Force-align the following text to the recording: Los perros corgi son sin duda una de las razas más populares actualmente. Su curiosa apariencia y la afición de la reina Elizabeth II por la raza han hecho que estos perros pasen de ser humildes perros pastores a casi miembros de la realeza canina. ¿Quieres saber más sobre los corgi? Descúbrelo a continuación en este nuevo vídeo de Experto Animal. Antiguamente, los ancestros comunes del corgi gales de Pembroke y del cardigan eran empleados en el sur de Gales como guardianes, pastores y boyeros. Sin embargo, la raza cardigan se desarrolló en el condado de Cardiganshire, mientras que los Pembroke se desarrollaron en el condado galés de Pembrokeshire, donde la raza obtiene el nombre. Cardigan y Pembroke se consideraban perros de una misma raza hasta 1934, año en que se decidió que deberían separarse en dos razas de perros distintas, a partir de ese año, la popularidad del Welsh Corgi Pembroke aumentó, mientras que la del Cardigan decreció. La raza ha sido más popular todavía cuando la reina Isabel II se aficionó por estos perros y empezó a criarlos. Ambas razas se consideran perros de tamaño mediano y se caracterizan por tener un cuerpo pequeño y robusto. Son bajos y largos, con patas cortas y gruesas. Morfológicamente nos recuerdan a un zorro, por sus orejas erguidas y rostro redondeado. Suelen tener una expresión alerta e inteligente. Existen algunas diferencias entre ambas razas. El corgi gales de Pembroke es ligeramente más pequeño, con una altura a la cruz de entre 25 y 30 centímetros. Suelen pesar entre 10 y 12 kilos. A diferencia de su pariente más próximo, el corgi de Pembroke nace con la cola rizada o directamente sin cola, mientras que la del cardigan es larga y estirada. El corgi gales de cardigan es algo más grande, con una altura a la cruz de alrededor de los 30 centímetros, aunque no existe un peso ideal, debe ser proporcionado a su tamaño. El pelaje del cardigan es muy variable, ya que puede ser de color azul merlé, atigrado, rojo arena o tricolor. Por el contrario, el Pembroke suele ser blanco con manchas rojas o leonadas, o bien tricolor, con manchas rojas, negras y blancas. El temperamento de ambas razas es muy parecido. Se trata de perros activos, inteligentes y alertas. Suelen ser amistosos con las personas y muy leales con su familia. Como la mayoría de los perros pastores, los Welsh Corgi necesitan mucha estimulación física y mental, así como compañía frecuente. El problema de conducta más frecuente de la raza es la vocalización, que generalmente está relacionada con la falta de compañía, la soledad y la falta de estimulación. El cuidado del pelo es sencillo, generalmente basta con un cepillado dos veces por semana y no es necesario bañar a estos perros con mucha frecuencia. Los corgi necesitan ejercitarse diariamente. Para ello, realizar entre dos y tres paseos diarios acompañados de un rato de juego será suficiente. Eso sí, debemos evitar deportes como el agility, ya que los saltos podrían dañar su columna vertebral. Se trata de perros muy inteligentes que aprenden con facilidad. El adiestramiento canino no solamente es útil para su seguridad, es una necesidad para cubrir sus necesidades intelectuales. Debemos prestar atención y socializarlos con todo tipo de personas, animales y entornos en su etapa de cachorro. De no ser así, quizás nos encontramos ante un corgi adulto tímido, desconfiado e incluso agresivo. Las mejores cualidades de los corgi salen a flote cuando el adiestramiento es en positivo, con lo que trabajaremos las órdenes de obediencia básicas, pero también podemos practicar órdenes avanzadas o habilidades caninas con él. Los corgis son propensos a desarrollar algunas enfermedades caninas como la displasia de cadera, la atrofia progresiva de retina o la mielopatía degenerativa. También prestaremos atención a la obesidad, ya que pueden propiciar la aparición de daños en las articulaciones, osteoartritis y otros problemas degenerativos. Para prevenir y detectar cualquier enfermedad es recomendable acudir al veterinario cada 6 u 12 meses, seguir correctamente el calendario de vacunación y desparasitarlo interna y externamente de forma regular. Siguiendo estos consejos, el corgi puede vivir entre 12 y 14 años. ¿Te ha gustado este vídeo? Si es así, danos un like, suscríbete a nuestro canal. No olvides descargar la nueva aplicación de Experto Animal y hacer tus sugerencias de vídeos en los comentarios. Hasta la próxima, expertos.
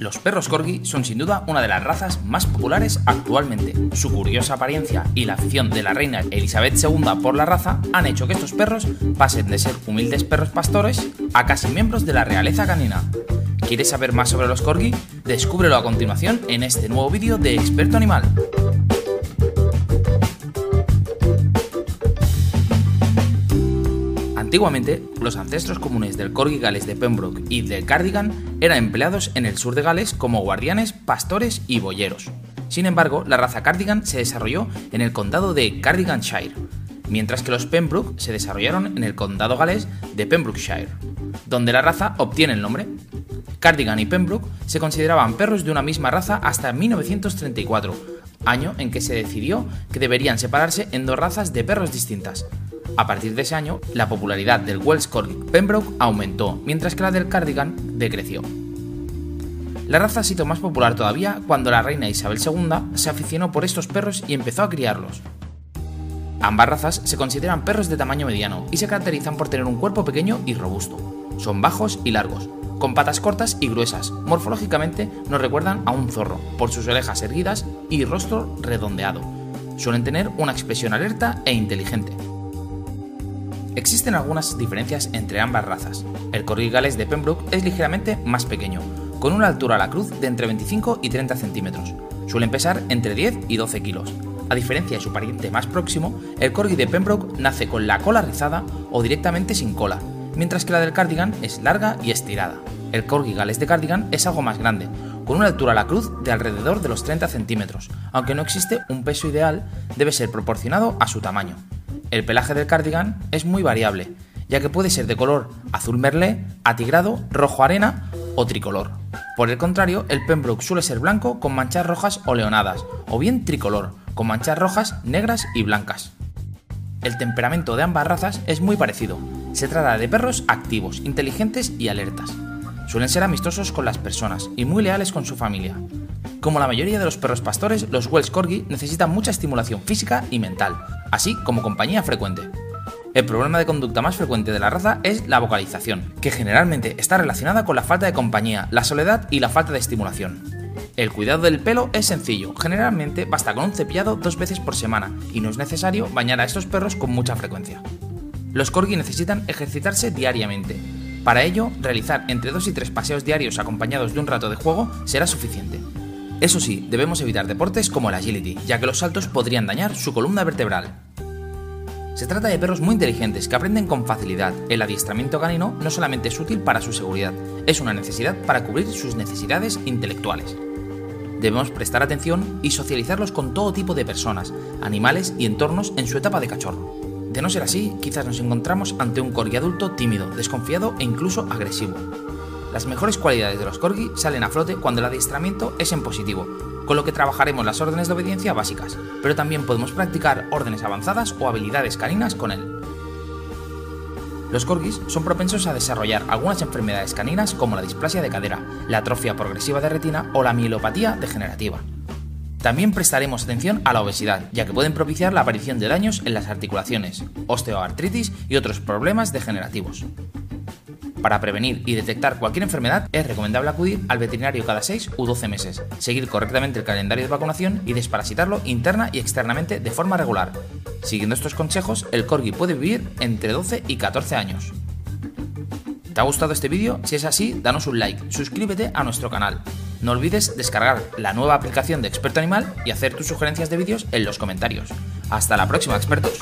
Los 0.00 0.16
perros 0.16 0.48
corgi 0.48 0.80
son 0.82 1.04
sin 1.04 1.18
duda 1.18 1.44
una 1.46 1.60
de 1.60 1.68
las 1.68 1.84
razas 1.84 2.24
más 2.24 2.46
populares 2.46 3.00
actualmente. 3.04 3.74
Su 3.94 4.10
curiosa 4.10 4.54
apariencia 4.54 5.04
y 5.14 5.26
la 5.26 5.34
afición 5.34 5.68
de 5.68 5.82
la 5.82 5.92
reina 5.92 6.24
Elizabeth 6.30 6.82
II 6.82 7.20
por 7.22 7.34
la 7.34 7.44
raza 7.44 7.82
han 7.92 8.06
hecho 8.06 8.26
que 8.26 8.32
estos 8.32 8.54
perros 8.54 8.88
pasen 9.18 9.48
de 9.48 9.58
ser 9.58 9.74
humildes 9.86 10.24
perros 10.24 10.48
pastores 10.48 11.06
a 11.34 11.44
casi 11.44 11.68
miembros 11.68 12.06
de 12.06 12.14
la 12.14 12.24
realeza 12.24 12.66
canina. 12.66 13.04
¿Quieres 13.68 13.90
saber 13.90 14.14
más 14.14 14.30
sobre 14.30 14.48
los 14.48 14.62
corgi? 14.62 14.94
Descúbrelo 15.26 15.76
a 15.76 15.82
continuación 15.82 16.40
en 16.48 16.62
este 16.62 16.88
nuevo 16.88 17.10
vídeo 17.10 17.36
de 17.36 17.56
Experto 17.56 17.98
Animal. 17.98 18.22
Antiguamente, 24.50 25.00
los 25.20 25.36
ancestros 25.36 25.78
comunes 25.78 26.16
del 26.16 26.32
corgi 26.32 26.58
gales 26.58 26.84
de 26.84 26.96
Pembroke 26.96 27.44
y 27.48 27.62
del 27.62 27.86
cardigan 27.86 28.32
eran 28.60 28.78
empleados 28.78 29.30
en 29.36 29.46
el 29.46 29.56
sur 29.56 29.76
de 29.76 29.82
Gales 29.82 30.12
como 30.12 30.40
guardianes, 30.40 30.92
pastores 30.92 31.62
y 31.68 31.78
boyeros. 31.78 32.32
Sin 32.68 32.84
embargo, 32.84 33.22
la 33.28 33.36
raza 33.36 33.62
cardigan 33.62 34.04
se 34.04 34.18
desarrolló 34.18 34.66
en 34.90 35.02
el 35.02 35.12
condado 35.12 35.54
de 35.54 35.80
Cardiganshire, 35.80 36.56
mientras 37.08 37.44
que 37.44 37.52
los 37.52 37.66
Pembroke 37.66 38.20
se 38.20 38.32
desarrollaron 38.32 38.98
en 38.98 39.04
el 39.04 39.14
condado 39.14 39.56
galés 39.56 39.86
de 40.16 40.26
Pembrokeshire, 40.26 40.88
donde 41.46 41.72
la 41.72 41.82
raza 41.82 42.16
obtiene 42.18 42.54
el 42.54 42.60
nombre. 42.60 42.88
Cardigan 43.60 44.00
y 44.00 44.06
Pembroke 44.06 44.48
se 44.66 44.80
consideraban 44.80 45.34
perros 45.34 45.62
de 45.62 45.70
una 45.70 45.82
misma 45.82 46.10
raza 46.10 46.40
hasta 46.42 46.72
1934, 46.72 47.94
año 48.44 48.74
en 48.78 48.90
que 48.90 49.00
se 49.00 49.14
decidió 49.14 49.68
que 49.92 50.00
deberían 50.00 50.40
separarse 50.40 50.88
en 50.90 51.06
dos 51.06 51.16
razas 51.16 51.52
de 51.52 51.62
perros 51.62 51.92
distintas, 51.92 52.46
a 52.96 53.06
partir 53.06 53.34
de 53.34 53.42
ese 53.42 53.54
año, 53.54 53.80
la 53.94 54.08
popularidad 54.08 54.60
del 54.60 54.78
Welsh 54.78 55.08
Corgi 55.08 55.34
Pembroke 55.50 55.94
aumentó, 55.98 56.60
mientras 56.64 56.94
que 56.94 57.02
la 57.02 57.10
del 57.10 57.28
Cardigan 57.28 57.74
decreció. 57.98 58.42
La 59.88 59.98
raza 59.98 60.20
ha 60.20 60.24
sido 60.24 60.46
más 60.46 60.60
popular 60.60 60.94
todavía 60.94 61.40
cuando 61.46 61.70
la 61.70 61.82
reina 61.82 62.08
Isabel 62.08 62.38
II 62.38 62.96
se 62.96 63.10
aficionó 63.10 63.50
por 63.50 63.64
estos 63.64 63.88
perros 63.88 64.22
y 64.28 64.34
empezó 64.34 64.62
a 64.62 64.68
criarlos. 64.68 65.20
Ambas 66.40 66.68
razas 66.68 67.02
se 67.04 67.16
consideran 67.16 67.64
perros 67.64 67.88
de 67.88 67.96
tamaño 67.96 68.26
mediano 68.26 68.66
y 68.70 68.76
se 68.76 68.86
caracterizan 68.86 69.36
por 69.36 69.48
tener 69.48 69.66
un 69.66 69.76
cuerpo 69.76 70.04
pequeño 70.04 70.40
y 70.46 70.54
robusto. 70.54 70.96
Son 71.38 71.60
bajos 71.60 71.98
y 72.04 72.12
largos, 72.12 72.48
con 72.78 72.94
patas 72.94 73.20
cortas 73.20 73.56
y 73.60 73.68
gruesas. 73.68 74.10
Morfológicamente 74.10 75.10
nos 75.28 75.40
recuerdan 75.40 75.82
a 75.86 75.90
un 75.90 76.08
zorro, 76.10 76.40
por 76.56 76.70
sus 76.70 76.86
orejas 76.86 77.22
erguidas 77.22 77.66
y 77.90 78.04
rostro 78.04 78.56
redondeado. 78.60 79.22
Suelen 79.76 80.04
tener 80.04 80.28
una 80.38 80.52
expresión 80.52 80.94
alerta 80.94 81.42
e 81.44 81.52
inteligente. 81.52 82.29
Existen 83.80 84.14
algunas 84.14 84.58
diferencias 84.58 85.08
entre 85.14 85.40
ambas 85.40 85.64
razas. 85.64 86.04
El 86.32 86.44
corgi 86.44 86.68
gales 86.68 86.98
de 86.98 87.06
Pembroke 87.06 87.46
es 87.50 87.64
ligeramente 87.64 88.18
más 88.26 88.44
pequeño, 88.44 88.82
con 89.20 89.32
una 89.32 89.46
altura 89.46 89.76
a 89.76 89.78
la 89.78 89.88
cruz 89.88 90.20
de 90.20 90.26
entre 90.26 90.46
25 90.48 90.98
y 91.00 91.08
30 91.08 91.34
centímetros. 91.34 91.94
Suelen 92.26 92.50
pesar 92.50 92.82
entre 92.90 93.14
10 93.14 93.46
y 93.48 93.56
12 93.56 93.82
kilos. 93.82 94.12
A 94.50 94.54
diferencia 94.54 94.98
de 94.98 95.02
su 95.02 95.14
pariente 95.14 95.50
más 95.50 95.66
próximo, 95.66 96.20
el 96.40 96.52
corgi 96.52 96.76
de 96.76 96.88
Pembroke 96.88 97.40
nace 97.40 97.68
con 97.68 97.86
la 97.86 98.00
cola 98.00 98.20
rizada 98.20 98.64
o 98.90 99.02
directamente 99.02 99.54
sin 99.54 99.72
cola, 99.72 99.98
mientras 100.36 100.66
que 100.66 100.72
la 100.72 100.80
del 100.80 100.92
cardigan 100.92 101.32
es 101.40 101.62
larga 101.62 101.96
y 102.02 102.10
estirada. 102.10 102.56
El 102.92 103.06
corgi 103.06 103.32
gales 103.32 103.58
de 103.60 103.66
cardigan 103.66 104.08
es 104.10 104.26
algo 104.26 104.42
más 104.42 104.58
grande, 104.58 104.90
con 105.24 105.38
una 105.38 105.46
altura 105.46 105.72
a 105.72 105.76
la 105.76 105.86
cruz 105.86 106.12
de 106.22 106.32
alrededor 106.32 106.82
de 106.82 106.90
los 106.90 107.02
30 107.02 107.28
centímetros, 107.28 107.88
aunque 108.12 108.34
no 108.34 108.42
existe 108.42 108.80
un 108.90 109.04
peso 109.04 109.26
ideal, 109.26 109.64
debe 109.96 110.12
ser 110.12 110.30
proporcionado 110.30 110.98
a 111.00 111.06
su 111.06 111.22
tamaño. 111.22 111.56
El 112.10 112.24
pelaje 112.24 112.54
del 112.54 112.66
cardigan 112.66 113.20
es 113.30 113.44
muy 113.44 113.62
variable, 113.62 114.12
ya 114.48 114.60
que 114.60 114.68
puede 114.68 114.90
ser 114.90 115.06
de 115.06 115.16
color 115.16 115.48
azul 115.70 115.96
merlé, 115.96 116.44
atigrado, 116.64 117.20
rojo 117.30 117.62
arena 117.62 118.10
o 118.34 118.46
tricolor. 118.46 118.90
Por 119.36 119.48
el 119.48 119.58
contrario, 119.58 120.04
el 120.08 120.26
Pembroke 120.26 120.62
suele 120.62 120.82
ser 120.82 120.98
blanco 120.98 121.38
con 121.38 121.54
manchas 121.54 121.86
rojas 121.86 122.20
o 122.26 122.34
leonadas, 122.34 122.84
o 123.08 123.18
bien 123.18 123.44
tricolor, 123.44 123.94
con 124.14 124.26
manchas 124.26 124.58
rojas, 124.58 124.96
negras 125.04 125.46
y 125.54 125.62
blancas. 125.62 126.12
El 127.02 127.16
temperamento 127.16 127.76
de 127.76 127.84
ambas 127.84 128.06
razas 128.06 128.40
es 128.46 128.60
muy 128.60 128.76
parecido. 128.76 129.18
Se 129.52 129.68
trata 129.68 129.96
de 129.96 130.08
perros 130.08 130.44
activos, 130.48 131.00
inteligentes 131.04 131.72
y 131.78 131.88
alertas. 131.88 132.30
Suelen 132.88 133.08
ser 133.08 133.22
amistosos 133.22 133.70
con 133.70 133.84
las 133.84 133.98
personas 133.98 134.50
y 134.56 134.64
muy 134.64 134.82
leales 134.82 135.12
con 135.12 135.24
su 135.24 135.36
familia. 135.36 135.76
Como 136.40 136.58
la 136.58 136.66
mayoría 136.66 136.98
de 136.98 137.04
los 137.04 137.16
perros 137.16 137.40
pastores, 137.40 137.88
los 137.90 138.08
Welsh 138.08 138.30
Corgi 138.30 138.64
necesitan 138.68 139.10
mucha 139.10 139.30
estimulación 139.30 139.80
física 139.82 140.24
y 140.30 140.40
mental, 140.40 140.74
así 141.10 141.34
como 141.44 141.62
compañía 141.62 142.02
frecuente. 142.02 142.50
El 143.12 143.26
problema 143.26 143.58
de 143.58 143.66
conducta 143.66 144.02
más 144.02 144.16
frecuente 144.16 144.52
de 144.52 144.60
la 144.60 144.70
raza 144.70 145.00
es 145.02 145.26
la 145.26 145.40
vocalización, 145.40 146.14
que 146.20 146.30
generalmente 146.30 146.94
está 146.98 147.18
relacionada 147.18 147.64
con 147.64 147.74
la 147.74 147.82
falta 147.82 148.06
de 148.06 148.12
compañía, 148.12 148.68
la 148.70 148.84
soledad 148.84 149.26
y 149.30 149.40
la 149.40 149.48
falta 149.48 149.72
de 149.72 149.80
estimulación. 149.80 150.42
El 150.96 151.10
cuidado 151.10 151.42
del 151.42 151.58
pelo 151.58 151.90
es 151.92 152.06
sencillo, 152.06 152.54
generalmente 152.54 153.24
basta 153.24 153.54
con 153.54 153.64
un 153.64 153.72
cepillado 153.72 154.16
dos 154.16 154.36
veces 154.36 154.60
por 154.60 154.76
semana 154.76 155.12
y 155.32 155.40
no 155.40 155.50
es 155.50 155.58
necesario 155.58 156.08
bañar 156.12 156.40
a 156.40 156.44
estos 156.44 156.66
perros 156.66 156.94
con 156.94 157.10
mucha 157.10 157.34
frecuencia. 157.34 157.82
Los 158.52 158.70
corgi 158.70 158.96
necesitan 158.96 159.44
ejercitarse 159.48 160.10
diariamente. 160.10 160.76
Para 161.24 161.42
ello, 161.42 161.70
realizar 161.80 162.24
entre 162.28 162.52
dos 162.52 162.68
y 162.68 162.72
tres 162.72 162.90
paseos 162.90 163.24
diarios 163.24 163.58
acompañados 163.58 164.14
de 164.14 164.20
un 164.20 164.26
rato 164.26 164.50
de 164.50 164.56
juego 164.56 164.90
será 165.04 165.26
suficiente. 165.26 165.80
Eso 166.40 166.58
sí, 166.58 166.86
debemos 166.88 167.20
evitar 167.20 167.46
deportes 167.46 167.90
como 167.90 168.08
el 168.08 168.14
agility, 168.14 168.56
ya 168.66 168.80
que 168.80 168.86
los 168.86 168.98
saltos 168.98 169.28
podrían 169.28 169.66
dañar 169.66 169.94
su 169.94 170.14
columna 170.14 170.42
vertebral. 170.42 170.94
Se 172.14 172.26
trata 172.26 172.48
de 172.48 172.58
perros 172.58 172.80
muy 172.80 172.94
inteligentes 172.94 173.46
que 173.46 173.56
aprenden 173.56 173.86
con 173.86 174.06
facilidad. 174.06 174.54
El 174.70 174.80
adiestramiento 174.80 175.38
canino 175.38 175.74
no 175.80 175.90
solamente 175.90 176.28
es 176.28 176.40
útil 176.40 176.60
para 176.60 176.80
su 176.80 176.94
seguridad, 176.94 177.34
es 177.66 177.80
una 177.80 177.92
necesidad 177.92 178.36
para 178.46 178.64
cubrir 178.64 178.86
sus 178.88 179.16
necesidades 179.16 179.78
intelectuales. 179.84 180.56
Debemos 181.40 181.70
prestar 181.70 182.02
atención 182.02 182.60
y 182.62 182.70
socializarlos 182.70 183.32
con 183.32 183.52
todo 183.52 183.72
tipo 183.74 183.94
de 183.94 184.06
personas, 184.06 184.52
animales 184.80 185.34
y 185.38 185.44
entornos 185.44 185.92
en 185.96 186.06
su 186.06 186.18
etapa 186.18 186.40
de 186.40 186.48
cachorro. 186.48 186.94
De 187.32 187.42
no 187.42 187.50
ser 187.50 187.62
así, 187.62 187.92
quizás 188.00 188.26
nos 188.26 188.40
encontramos 188.40 188.94
ante 188.98 189.20
un 189.20 189.32
corgi 189.32 189.56
adulto 189.56 189.92
tímido, 189.92 190.28
desconfiado 190.30 190.94
e 190.98 191.04
incluso 191.04 191.46
agresivo. 191.50 191.94
Las 192.72 192.86
mejores 192.86 193.18
cualidades 193.18 193.58
de 193.58 193.64
los 193.64 193.78
corgi 193.78 194.12
salen 194.14 194.44
a 194.44 194.48
flote 194.48 194.76
cuando 194.76 195.00
el 195.00 195.06
adiestramiento 195.06 195.74
es 195.78 195.90
en 195.92 196.02
positivo, 196.02 196.46
con 196.86 196.96
lo 196.96 197.04
que 197.04 197.12
trabajaremos 197.12 197.66
las 197.66 197.80
órdenes 197.80 198.06
de 198.06 198.14
obediencia 198.14 198.52
básicas, 198.52 198.96
pero 199.22 199.34
también 199.34 199.66
podemos 199.66 199.90
practicar 199.90 200.46
órdenes 200.52 200.84
avanzadas 200.84 201.34
o 201.40 201.48
habilidades 201.48 201.96
caninas 201.96 202.36
con 202.36 202.52
él. 202.52 202.80
Los 204.52 204.64
corgis 204.64 205.00
son 205.08 205.24
propensos 205.24 205.66
a 205.66 205.74
desarrollar 205.74 206.24
algunas 206.28 206.62
enfermedades 206.62 207.14
caninas 207.14 207.54
como 207.54 207.76
la 207.76 207.82
displasia 207.82 208.22
de 208.22 208.30
cadera, 208.30 208.64
la 208.88 208.98
atrofia 208.98 209.36
progresiva 209.36 209.80
de 209.80 209.88
retina 209.88 210.30
o 210.34 210.42
la 210.42 210.52
mielopatía 210.52 211.16
degenerativa. 211.20 211.78
También 212.60 212.92
prestaremos 212.92 213.44
atención 213.44 213.80
a 213.84 213.92
la 213.92 214.02
obesidad, 214.02 214.48
ya 214.52 214.66
que 214.66 214.72
pueden 214.72 214.92
propiciar 214.92 215.32
la 215.32 215.40
aparición 215.40 215.78
de 215.78 215.88
daños 215.88 216.22
en 216.24 216.34
las 216.34 216.48
articulaciones, 216.48 217.24
osteoartritis 217.46 218.32
y 218.48 218.56
otros 218.56 218.80
problemas 218.80 219.32
degenerativos. 219.32 220.04
Para 221.22 221.40
prevenir 221.40 221.82
y 221.86 221.94
detectar 221.94 222.38
cualquier 222.38 222.62
enfermedad 222.62 223.08
es 223.12 223.26
recomendable 223.26 223.70
acudir 223.70 224.00
al 224.08 224.18
veterinario 224.18 224.64
cada 224.64 224.82
6 224.82 225.10
u 225.16 225.26
12 225.26 225.48
meses, 225.48 225.82
seguir 225.98 226.28
correctamente 226.28 226.78
el 226.78 226.84
calendario 226.84 227.24
de 227.24 227.30
vacunación 227.30 227.82
y 227.84 227.92
desparasitarlo 227.92 228.60
interna 228.64 229.10
y 229.12 229.18
externamente 229.18 229.80
de 229.80 229.90
forma 229.90 230.16
regular. 230.16 230.52
Siguiendo 231.02 231.34
estos 231.34 231.54
consejos, 231.54 232.06
el 232.12 232.26
corgi 232.26 232.52
puede 232.52 232.74
vivir 232.74 233.08
entre 233.20 233.52
12 233.52 233.82
y 233.86 233.96
14 233.96 234.36
años. 234.36 234.72
¿Te 236.14 236.20
ha 236.20 236.24
gustado 236.24 236.52
este 236.52 236.68
vídeo? 236.68 237.00
Si 237.04 237.16
es 237.16 237.24
así, 237.24 237.60
danos 237.62 237.86
un 237.86 237.98
like, 237.98 238.32
suscríbete 238.32 238.90
a 238.94 239.04
nuestro 239.04 239.30
canal. 239.30 239.60
No 240.00 240.12
olvides 240.12 240.56
descargar 240.56 241.02
la 241.18 241.34
nueva 241.34 241.54
aplicación 241.54 242.02
de 242.02 242.08
Experto 242.08 242.40
Animal 242.40 242.72
y 242.84 242.90
hacer 242.90 243.14
tus 243.14 243.26
sugerencias 243.26 243.70
de 243.70 243.76
vídeos 243.76 244.06
en 244.10 244.24
los 244.24 244.38
comentarios. 244.38 244.88
Hasta 245.28 245.56
la 245.56 245.68
próxima, 245.68 245.96
expertos. 245.96 246.40